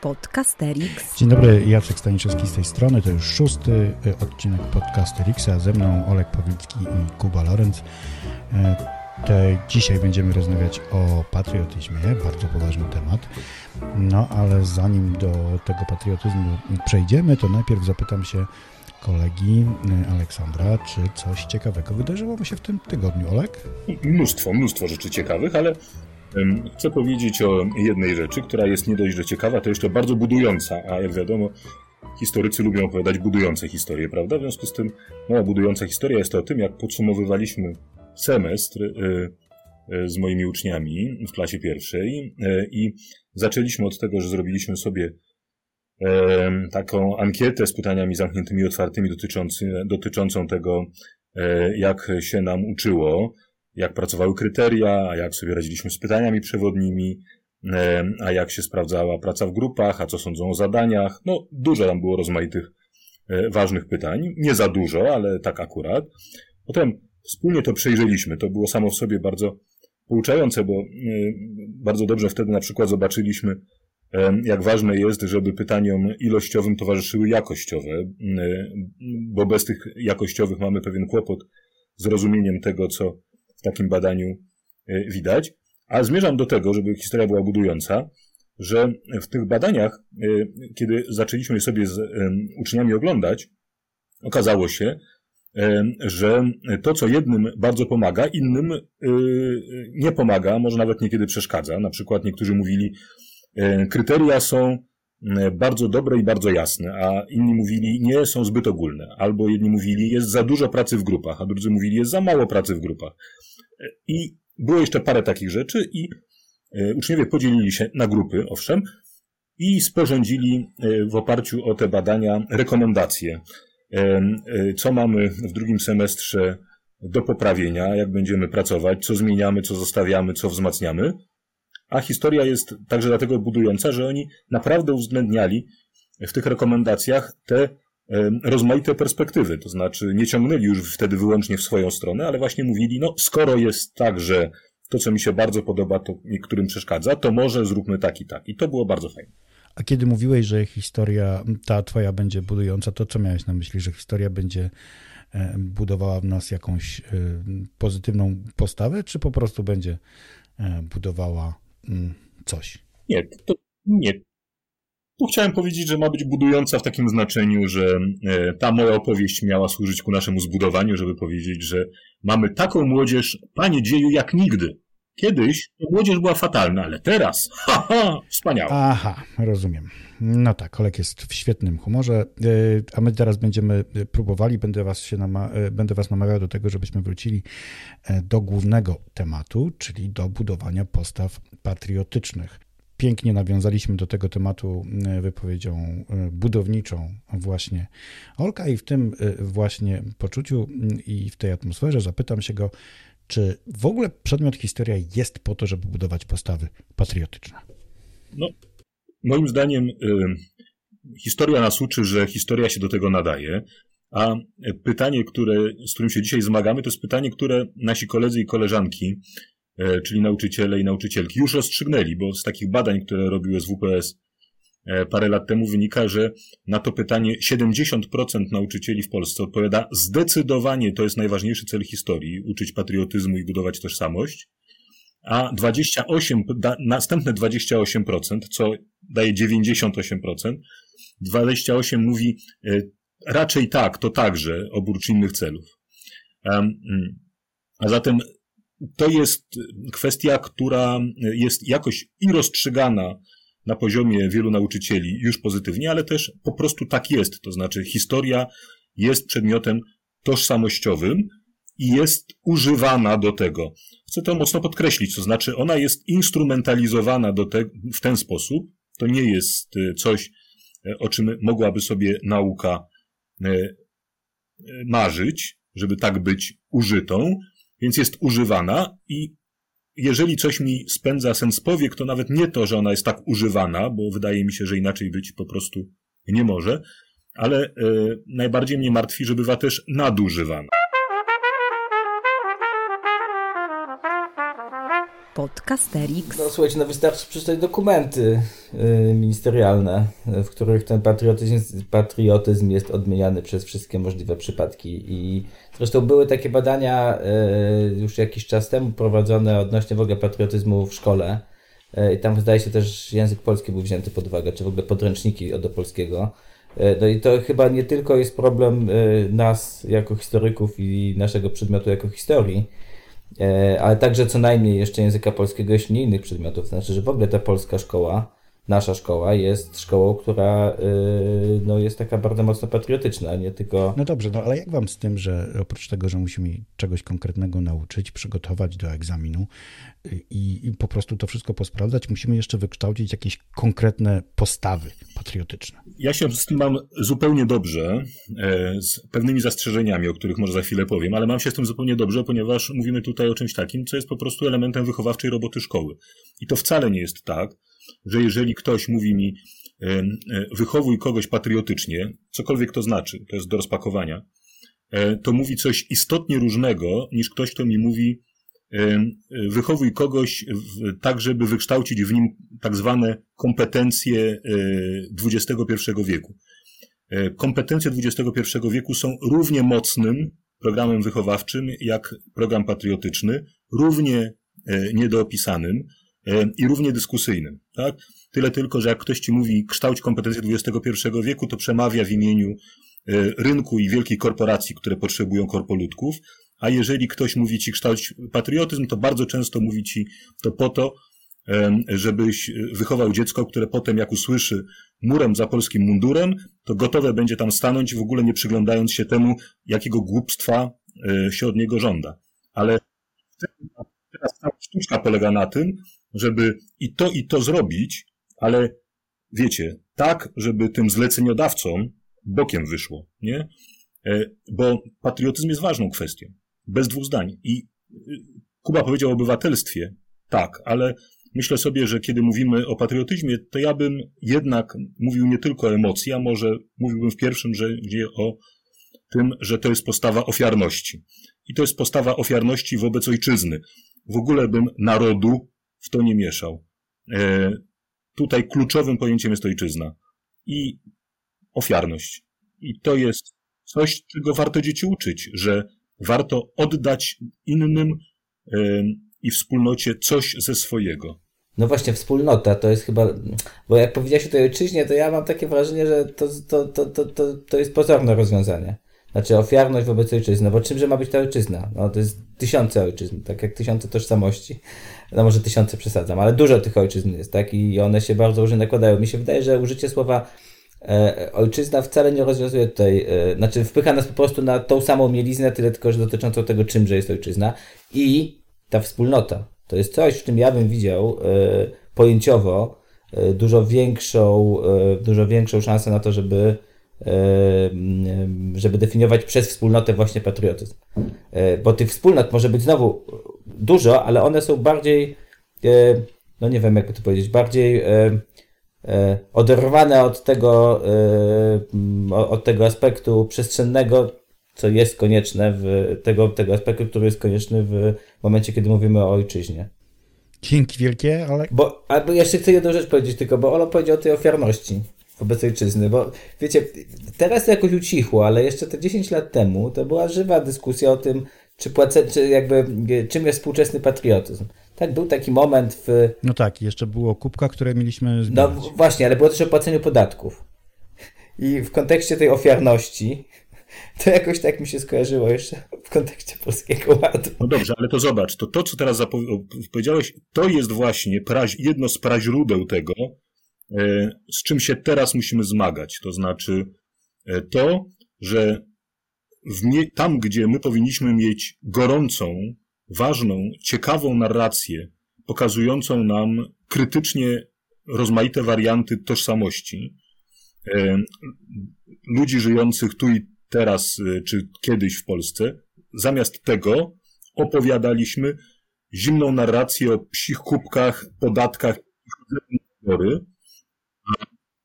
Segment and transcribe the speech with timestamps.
[0.00, 1.16] Podcasterix.
[1.16, 3.02] Dzień dobry, Jacek Staniszewski z tej strony.
[3.02, 5.58] To już szósty y, odcinek Podcasterixa.
[5.58, 7.82] Ze mną Olek Pawlicki i Kuba Lorenz.
[8.52, 8.76] E,
[9.26, 13.28] te, dzisiaj będziemy rozmawiać o patriotyzmie, bardzo poważny temat.
[13.96, 15.32] No ale zanim do
[15.64, 18.46] tego patriotyzmu przejdziemy, to najpierw zapytam się
[19.00, 19.66] kolegi
[20.06, 23.60] y, Aleksandra, czy coś ciekawego wydarzyło mu się w tym tygodniu, Olek?
[24.04, 25.72] Mnóstwo, mnóstwo rzeczy ciekawych, ale
[26.78, 30.82] Chcę powiedzieć o jednej rzeczy, która jest nie dość, że ciekawa, to jeszcze bardzo budująca,
[30.90, 31.50] a jak wiadomo,
[32.20, 34.38] historycy lubią opowiadać budujące historie, prawda?
[34.38, 34.90] W związku z tym
[35.28, 37.72] moja budująca historia jest o tym, jak podsumowywaliśmy
[38.16, 39.32] semestr y,
[39.94, 42.92] y, z moimi uczniami w klasie pierwszej y, i
[43.34, 45.12] zaczęliśmy od tego, że zrobiliśmy sobie
[46.72, 49.10] taką ankietę z pytaniami zamkniętymi i otwartymi
[49.86, 50.84] dotyczącą tego,
[51.76, 53.34] jak się nam uczyło,
[53.74, 57.18] jak pracowały kryteria, a jak sobie radziliśmy z pytaniami przewodnimi,
[58.20, 61.20] a jak się sprawdzała praca w grupach, a co sądzą o zadaniach.
[61.26, 62.72] No, dużo tam było rozmaitych
[63.28, 64.20] e, ważnych pytań.
[64.36, 66.04] Nie za dużo, ale tak akurat.
[66.66, 68.36] Potem wspólnie to przejrzeliśmy.
[68.36, 69.58] To było samo w sobie bardzo
[70.06, 70.84] pouczające, bo e,
[71.68, 73.54] bardzo dobrze wtedy na przykład zobaczyliśmy,
[74.44, 78.04] jak ważne jest, żeby pytaniom ilościowym towarzyszyły jakościowe,
[79.28, 81.38] bo bez tych jakościowych mamy pewien kłopot
[81.96, 83.18] z rozumieniem tego, co
[83.60, 84.36] w takim badaniu
[84.88, 85.52] e, widać.
[85.88, 88.08] A zmierzam do tego, żeby historia była budująca,
[88.58, 90.26] że w tych badaniach, e,
[90.74, 92.00] kiedy zaczęliśmy sobie z
[92.60, 93.48] uczniami oglądać,
[94.22, 94.98] okazało się,
[96.00, 96.50] że
[96.82, 98.78] to, co jednym bardzo pomaga, innym e,
[99.92, 101.80] nie pomaga, może nawet niekiedy przeszkadza.
[101.80, 102.94] Na przykład niektórzy mówili,
[103.90, 104.78] kryteria są
[105.52, 109.08] bardzo dobre i bardzo jasne, a inni mówili, nie są zbyt ogólne.
[109.18, 112.46] Albo jedni mówili, jest za dużo pracy w grupach, a drudzy mówili, jest za mało
[112.46, 113.12] pracy w grupach.
[114.08, 116.08] I było jeszcze parę takich rzeczy i
[116.72, 118.82] e, uczniowie podzielili się na grupy, owszem,
[119.58, 123.40] i sporządzili e, w oparciu o te badania rekomendacje,
[123.92, 124.20] e,
[124.76, 126.58] co mamy w drugim semestrze
[127.02, 131.12] do poprawienia, jak będziemy pracować, co zmieniamy, co zostawiamy, co wzmacniamy.
[131.88, 135.66] A historia jest także dlatego budująca, że oni naprawdę uwzględniali
[136.20, 137.68] w tych rekomendacjach te
[138.44, 143.00] rozmaite perspektywy, to znaczy nie ciągnęli już wtedy wyłącznie w swoją stronę, ale właśnie mówili,
[143.00, 144.50] no skoro jest tak, że
[144.88, 148.48] to, co mi się bardzo podoba, to niektórym przeszkadza, to może zróbmy tak i tak.
[148.48, 149.32] I to było bardzo fajne.
[149.74, 153.92] A kiedy mówiłeś, że historia ta twoja będzie budująca, to co miałeś na myśli, że
[153.92, 154.70] historia będzie
[155.32, 157.02] e, budowała w nas jakąś e,
[157.78, 159.98] pozytywną postawę, czy po prostu będzie
[160.58, 162.78] e, budowała mm, coś?
[163.08, 163.54] Nie, to
[163.86, 164.12] nie,
[165.20, 169.42] tu chciałem powiedzieć, że ma być budująca w takim znaczeniu, że e, ta moja opowieść
[169.42, 171.84] miała służyć ku naszemu zbudowaniu, żeby powiedzieć, że
[172.22, 174.76] mamy taką młodzież, panie dzieju, jak nigdy.
[175.14, 178.70] Kiedyś młodzież była fatalna, ale teraz, haha, wspaniała.
[178.72, 179.88] Aha, rozumiem.
[180.20, 182.46] No tak, Olek jest w świetnym humorze, e,
[182.94, 186.70] a my teraz będziemy próbowali, będę was, się nama- e, będę was namawiał do tego,
[186.70, 187.42] żebyśmy wrócili
[188.22, 192.69] do głównego tematu, czyli do budowania postaw patriotycznych
[193.00, 197.86] pięknie nawiązaliśmy do tego tematu e, wypowiedzią e, budowniczą właśnie
[198.36, 200.68] Olka i w tym e, właśnie poczuciu
[201.06, 202.70] i w tej atmosferze zapytam się go,
[203.26, 207.58] czy w ogóle przedmiot historia jest po to, żeby budować postawy patriotyczne?
[208.36, 208.48] No,
[209.24, 209.94] moim zdaniem y,
[211.22, 213.62] historia nas uczy, że historia się do tego nadaje,
[214.10, 214.34] a
[214.84, 215.54] pytanie, które,
[215.86, 219.20] z którym się dzisiaj zmagamy, to jest pytanie, które nasi koledzy i koleżanki
[220.06, 224.18] czyli nauczyciele i nauczycielki, już rozstrzygnęli, bo z takich badań, które robiły WPS
[224.86, 226.30] e, parę lat temu wynika, że
[226.66, 228.00] na to pytanie 70%
[228.52, 234.48] nauczycieli w Polsce odpowiada zdecydowanie to jest najważniejszy cel historii, uczyć patriotyzmu i budować tożsamość,
[235.22, 238.72] a 28, da, następne 28%, co
[239.10, 239.90] daje 98%,
[241.20, 242.80] 28 mówi e,
[243.26, 245.64] raczej tak, to także, oprócz innych celów.
[246.44, 246.74] Mm,
[247.78, 248.18] a zatem
[248.96, 249.46] to jest
[249.92, 253.14] kwestia, która jest jakoś i rozstrzygana
[253.66, 257.40] na poziomie wielu nauczycieli już pozytywnie, ale też po prostu tak jest.
[257.40, 258.46] To znaczy, historia
[258.96, 259.80] jest przedmiotem
[260.22, 261.28] tożsamościowym
[261.78, 263.74] i jest używana do tego.
[264.08, 268.66] Chcę to mocno podkreślić, to znaczy, ona jest instrumentalizowana do te, w ten sposób.
[268.98, 270.30] To nie jest e, coś,
[270.86, 272.84] e, o czym mogłaby sobie nauka
[273.44, 273.74] e,
[274.86, 277.36] marzyć, żeby tak być użytą,
[277.80, 279.34] więc jest używana i
[279.96, 283.90] jeżeli coś mi spędza sens powiek, to nawet nie to, że ona jest tak używana,
[283.90, 285.88] bo wydaje mi się, że inaczej być po prostu
[286.28, 286.82] nie może,
[287.34, 287.72] ale e,
[288.26, 290.68] najbardziej mnie martwi, że bywa też nadużywana.
[295.34, 296.38] Podcasterix.
[296.38, 298.42] No słuchajcie, no wystarczy przeczytać dokumenty
[298.74, 305.44] y, ministerialne, w których ten patriotyzm, patriotyzm jest odmieniany przez wszystkie możliwe przypadki i
[305.78, 307.18] zresztą były takie badania
[307.88, 311.40] y, już jakiś czas temu prowadzone odnośnie w ogóle patriotyzmu w szkole
[311.98, 314.82] y, i tam zdaje się też język polski był wzięty pod uwagę, czy w ogóle
[314.82, 316.30] podręczniki do polskiego.
[317.00, 318.90] No i to chyba nie tylko jest problem
[319.30, 322.66] nas jako historyków i naszego przedmiotu jako historii,
[323.80, 326.66] ale także co najmniej jeszcze języka polskiego, jeśli nie innych przedmiotów.
[326.66, 331.98] Znaczy, że w ogóle ta polska szkoła, nasza szkoła jest szkołą, która y, no, jest
[331.98, 333.94] taka bardzo mocno patriotyczna, nie tylko...
[333.96, 337.60] No dobrze, no ale jak wam z tym, że oprócz tego, że musimy czegoś konkretnego
[337.60, 339.46] nauczyć, przygotować do egzaminu
[340.06, 345.80] y, i, i po prostu to wszystko posprawdzać, musimy jeszcze wykształcić jakieś konkretne postawy patriotyczne.
[345.98, 348.04] Ja się z tym mam zupełnie dobrze,
[348.38, 351.66] e, z pewnymi zastrzeżeniami, o których może za chwilę powiem, ale mam się z tym
[351.66, 355.60] zupełnie dobrze, ponieważ mówimy tutaj o czymś takim, co jest po prostu elementem wychowawczej roboty
[355.60, 355.96] szkoły.
[356.40, 357.56] I to wcale nie jest tak,
[358.06, 359.34] że jeżeli ktoś mówi mi,
[359.82, 360.06] e, e,
[360.56, 364.22] wychowuj kogoś patriotycznie, cokolwiek to znaczy, to jest do rozpakowania,
[365.22, 368.22] to mówi coś istotnie różnego niż ktoś, kto mi mówi,
[369.48, 370.44] wychowuj kogoś
[371.00, 372.28] tak, żeby wykształcić w nim
[372.60, 374.40] tak zwane kompetencje
[375.24, 376.36] XXI wieku.
[377.36, 384.32] Kompetencje XXI wieku są równie mocnym programem wychowawczym jak program patriotyczny, równie
[384.94, 385.84] niedoopisanym
[386.58, 387.58] i równie dyskusyjnym.
[387.74, 387.94] Tak?
[388.30, 392.54] Tyle tylko, że jak ktoś ci mówi kształć kompetencje XXI wieku, to przemawia w imieniu
[393.38, 396.16] rynku i wielkiej korporacji, które potrzebują korpoludków,
[396.58, 400.06] a jeżeli ktoś mówi ci kształć patriotyzm, to bardzo często mówi ci
[400.42, 400.94] to po to,
[401.88, 404.64] żebyś wychował dziecko, które potem jak usłyszy
[405.02, 406.34] murem za polskim mundurem,
[406.64, 409.34] to gotowe będzie tam stanąć, w ogóle nie przyglądając się temu,
[409.66, 410.70] jakiego głupstwa
[411.08, 412.18] e, się od niego żąda.
[412.52, 412.78] Ale
[414.12, 415.76] teraz ta sztuczka polega na tym,
[416.14, 418.68] żeby i to, i to zrobić, ale
[419.32, 421.88] wiecie, tak, żeby tym zleceniodawcom
[422.24, 423.48] bokiem wyszło, nie?
[424.06, 426.26] E, bo patriotyzm jest ważną kwestią.
[426.66, 427.36] Bez dwóch zdań.
[427.44, 427.62] I
[427.92, 427.96] y,
[428.62, 429.94] Kuba powiedział o obywatelstwie.
[430.28, 430.94] Tak, ale
[431.34, 435.74] myślę sobie, że kiedy mówimy o patriotyzmie, to ja bym jednak mówił nie tylko o
[435.74, 438.36] emocji, a może mówiłbym w pierwszym rzędzie o
[439.12, 441.02] tym, że to jest postawa ofiarności.
[441.46, 443.60] I to jest postawa ofiarności wobec ojczyzny.
[444.06, 445.49] W ogóle bym narodu
[445.80, 446.64] w to nie mieszał.
[447.14, 447.50] E,
[448.16, 449.94] tutaj kluczowym pojęciem jest ojczyzna
[450.46, 450.78] i
[451.52, 452.22] ofiarność.
[452.60, 453.34] I to jest
[453.64, 455.68] coś, czego warto dzieci uczyć, że
[456.00, 457.98] warto oddać innym
[459.22, 461.20] i wspólnocie coś ze swojego.
[461.58, 463.14] No właśnie, wspólnota to jest chyba,
[463.68, 466.86] bo jak powiedziałeś o tej ojczyźnie, to ja mam takie wrażenie, że to, to, to,
[466.86, 468.76] to, to, to jest pozorne rozwiązanie.
[469.12, 471.70] Znaczy ofiarność wobec ojczyzny, no bo czymże ma być ta ojczyzna?
[471.74, 474.60] No to jest tysiące ojczyzn, tak jak tysiące tożsamości.
[475.12, 477.54] No może tysiące przesadzam, ale dużo tych ojczyzn jest, tak?
[477.54, 479.00] I one się bardzo różnie nakładają.
[479.00, 480.30] Mi się wydaje, że użycie słowa
[480.82, 485.08] e, ojczyzna wcale nie rozwiązuje tutaj, e, znaczy wpycha nas po prostu na tą samą
[485.08, 487.54] mieliznę, tyle tylko, że dotyczącą tego, czymże jest ojczyzna.
[487.94, 489.44] I ta wspólnota.
[489.66, 492.80] To jest coś, w czym ja bym widział e, pojęciowo
[493.12, 496.56] e, dużo większą, e, dużo większą szansę na to, żeby
[498.54, 500.74] żeby definiować przez wspólnotę właśnie patriotyzm.
[501.64, 503.04] Bo tych wspólnot może być znowu
[503.46, 505.16] dużo, ale one są bardziej,
[506.40, 507.82] no nie wiem jakby to powiedzieć, bardziej
[509.32, 510.82] oderwane od tego,
[512.10, 514.12] od tego aspektu przestrzennego,
[514.54, 519.10] co jest konieczne w tego, tego aspektu, który jest konieczny w momencie, kiedy mówimy o
[519.10, 519.68] ojczyźnie.
[520.42, 521.46] Dzięki wielkie, ale...
[521.50, 524.80] Bo, albo jeszcze chcę jedną rzecz powiedzieć tylko, bo Olo powiedział o tej ofiarności
[525.20, 526.10] wobec ojczyzny, bo
[526.40, 526.64] wiecie,
[527.16, 530.96] teraz to jakoś ucichło, ale jeszcze te 10 lat temu to była żywa dyskusja o
[530.96, 532.64] tym, czy płacę, czy jakby,
[533.08, 534.44] czym jest współczesny patriotyzm.
[534.76, 536.08] Tak, był taki moment w...
[536.22, 538.54] No tak, jeszcze było kubka, które mieliśmy zbierać.
[538.54, 540.44] No właśnie, ale było też o płaceniu podatków.
[541.38, 543.24] I w kontekście tej ofiarności
[544.04, 547.30] to jakoś tak mi się skojarzyło jeszcze w kontekście polskiego ładu.
[547.40, 549.02] No dobrze, ale to zobacz, to to, co teraz
[549.72, 553.08] powiedziałeś, to jest właśnie pra, jedno z praźródeł tego, e,
[554.32, 555.98] z czym się teraz musimy zmagać.
[556.02, 556.64] To znaczy
[557.26, 557.84] e, to,
[558.20, 558.64] że
[559.94, 562.54] tam, gdzie my powinniśmy mieć gorącą,
[562.88, 564.88] ważną, ciekawą narrację,
[565.26, 566.36] pokazującą nam
[566.68, 567.46] krytycznie
[567.88, 569.96] rozmaite warianty tożsamości,
[570.74, 571.02] e,
[572.16, 573.96] ludzi żyjących tu i teraz
[574.26, 575.58] czy kiedyś w Polsce,
[575.94, 576.96] zamiast tego
[577.34, 578.36] opowiadaliśmy
[578.94, 581.78] zimną narrację o psich kubkach, podatkach
[582.50, 582.58] i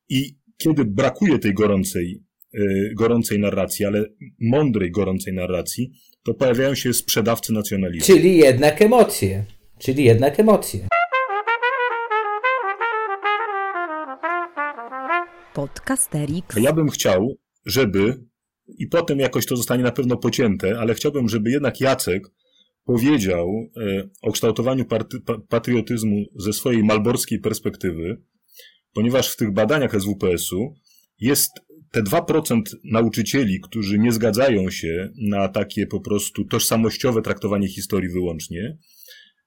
[0.08, 2.22] I kiedy brakuje tej gorącej,
[2.54, 4.04] y, gorącej narracji, ale
[4.40, 5.90] mądrej, gorącej narracji,
[6.22, 8.06] to pojawiają się sprzedawcy nacjonalizmu.
[8.06, 9.44] Czyli jednak emocje.
[9.78, 10.88] czyli jednak emocje.
[15.54, 16.56] Podcasterix.
[16.56, 17.36] Ja bym chciał,
[17.66, 18.24] żeby,
[18.78, 22.22] i potem jakoś to zostanie na pewno pocięte, ale chciałbym, żeby jednak Jacek
[22.84, 24.84] powiedział e, o kształtowaniu
[25.48, 28.22] patriotyzmu ze swojej malborskiej perspektywy,
[28.96, 30.74] ponieważ w tych badaniach SWPS-u
[31.20, 31.50] jest
[31.92, 38.78] te 2% nauczycieli, którzy nie zgadzają się na takie po prostu tożsamościowe traktowanie historii wyłącznie,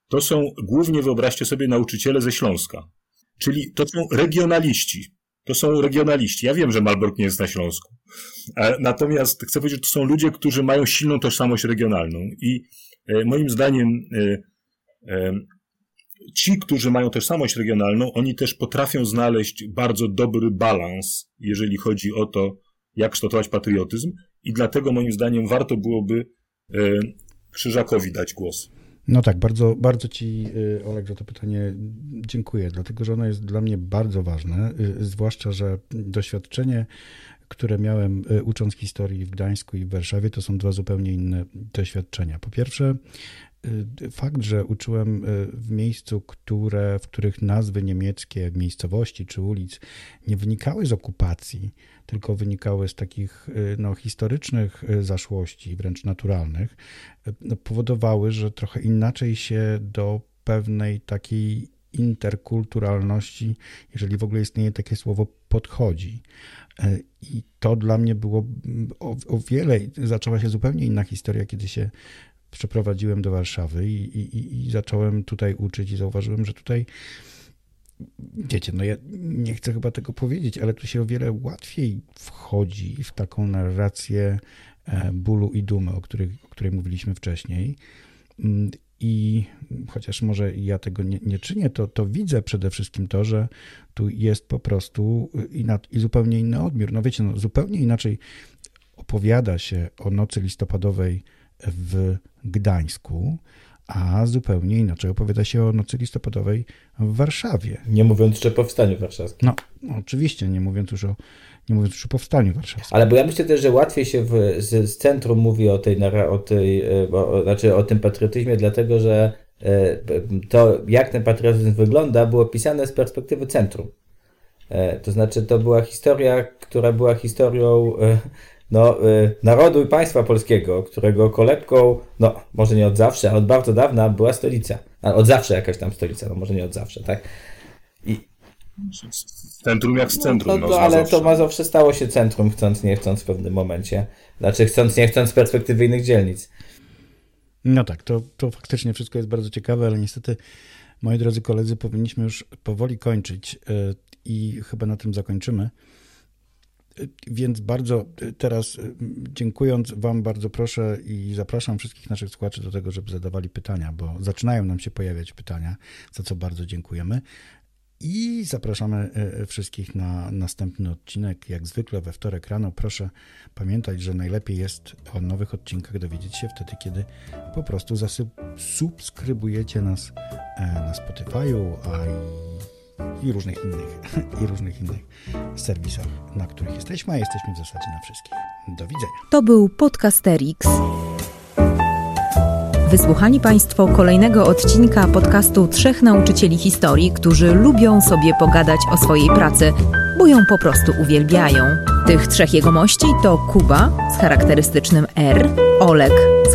[0.07, 2.83] to są głównie, wyobraźcie sobie, nauczyciele ze Śląska.
[3.39, 5.15] Czyli to są regionaliści.
[5.43, 6.45] To są regionaliści.
[6.45, 7.95] Ja wiem, że Malbork nie jest na Śląsku.
[8.79, 12.61] Natomiast chcę powiedzieć, że to są ludzie, którzy mają silną tożsamość regionalną i
[13.07, 14.37] e, moim zdaniem e,
[15.07, 15.33] e,
[16.33, 22.25] ci, którzy mają tożsamość regionalną, oni też potrafią znaleźć bardzo dobry balans, jeżeli chodzi o
[22.25, 22.57] to,
[22.95, 24.11] jak kształtować patriotyzm
[24.43, 26.25] i dlatego moim zdaniem warto byłoby
[27.51, 28.71] Krzyżakowi dać głos.
[29.07, 31.73] No tak, bardzo, bardzo Ci, y, Olek, za to pytanie
[32.11, 36.85] dziękuję, dlatego że ono jest dla mnie bardzo ważne, y, zwłaszcza, że doświadczenie,
[37.47, 42.39] które miałem ucząc historii w Gdańsku i w Warszawie, to są dwa zupełnie inne doświadczenia.
[42.39, 42.95] Po pierwsze,
[44.11, 49.79] fakt, że uczyłem w miejscu, które, w których nazwy niemieckie miejscowości czy ulic
[50.27, 51.73] nie wynikały z okupacji,
[52.05, 56.75] tylko wynikały z takich y, no, historycznych y, zaszłości, wręcz naturalnych,
[57.27, 63.55] y, no, powodowały, że trochę inaczej się do pewnej takiej interkulturalności,
[63.93, 66.23] jeżeli w ogóle istnieje takie słowo, podchodzi.
[67.21, 71.67] I to dla mnie było mm, o, o wiele, zaczęła się zupełnie inna historia, kiedy
[71.67, 71.89] się
[72.51, 76.85] przeprowadziłem do Warszawy i, i, i zacząłem tutaj uczyć i zauważyłem, że tutaj
[78.37, 83.03] Wiecie, no ja nie chcę chyba tego powiedzieć, ale tu się o wiele łatwiej wchodzi
[83.03, 84.39] w taką narrację
[84.85, 87.75] e, bólu i dumy, o której, o której mówiliśmy wcześniej.
[88.39, 89.43] Mm, I
[89.87, 93.47] chociaż może ja tego nie, nie czynię, to, to widzę przede wszystkim to, że
[93.93, 96.91] tu jest po prostu na, i zupełnie inny odbiór.
[96.91, 98.19] No wiecie, no, zupełnie inaczej
[98.95, 101.23] opowiada się o nocy listopadowej
[101.67, 103.37] w Gdańsku,
[103.89, 106.65] a zupełnie inaczej opowiada się o nocy listopadowej
[106.99, 107.81] w Warszawie.
[107.87, 109.49] Nie mówiąc jeszcze o powstaniu warszawskim.
[109.49, 109.55] No,
[109.99, 111.15] oczywiście, nie mówiąc już o,
[111.69, 112.95] nie mówiąc już o powstaniu warszawskim.
[112.95, 116.03] Ale bo ja myślę też, że łatwiej się w, z, z centrum mówi o tej,
[116.29, 119.97] o tej e, o, znaczy o tym patriotyzmie, dlatego że e,
[120.49, 123.87] to, jak ten patriotyzm wygląda, było pisane z perspektywy centrum.
[124.69, 127.93] E, to znaczy, to była historia, która była historią
[128.71, 133.45] no, y, narodu i państwa polskiego, którego kolebką, no może nie od zawsze, ale od
[133.45, 134.77] bardzo dawna była stolica.
[135.01, 137.23] A od zawsze jakaś tam stolica, no może nie od zawsze, tak?
[138.05, 138.29] I...
[139.63, 140.59] Centrum jak z centrum.
[140.59, 144.07] No, no, no ale to Mazowsze stało się centrum, chcąc nie chcąc w pewnym momencie.
[144.39, 146.49] Znaczy chcąc nie chcąc z perspektywy innych dzielnic.
[147.65, 150.37] No tak, to, to faktycznie wszystko jest bardzo ciekawe, ale niestety,
[151.01, 153.95] moi drodzy koledzy, powinniśmy już powoli kończyć y,
[154.25, 155.69] i chyba na tym zakończymy.
[157.27, 158.05] Więc bardzo
[158.37, 158.77] teraz
[159.33, 164.15] dziękując Wam, bardzo proszę i zapraszam wszystkich naszych słuchaczy do tego, żeby zadawali pytania, bo
[164.19, 165.75] zaczynają nam się pojawiać pytania,
[166.13, 167.21] za co bardzo dziękujemy.
[168.01, 172.71] I zapraszamy e, wszystkich na następny odcinek, jak zwykle we wtorek rano.
[172.71, 173.09] Proszę
[173.55, 177.05] pamiętać, że najlepiej jest o nowych odcinkach dowiedzieć się wtedy, kiedy
[177.55, 180.11] po prostu zasubskrybujecie nas
[180.57, 182.05] e, na Spotify'u, a
[183.23, 183.99] i różnych innych,
[184.43, 185.05] i różnych innych
[185.55, 188.33] serwisach, na których jesteśmy, a jesteśmy w zasadzie na wszystkich.
[188.67, 189.13] Do widzenia.
[189.31, 190.67] To był Podcasterix.
[192.89, 199.73] Wysłuchali Państwo kolejnego odcinka podcastu Trzech Nauczycieli Historii, którzy lubią sobie pogadać o swojej pracy,
[200.17, 201.63] bo ją po prostu uwielbiają.
[202.07, 206.38] Tych trzech jegomości to Kuba z charakterystycznym R, Olek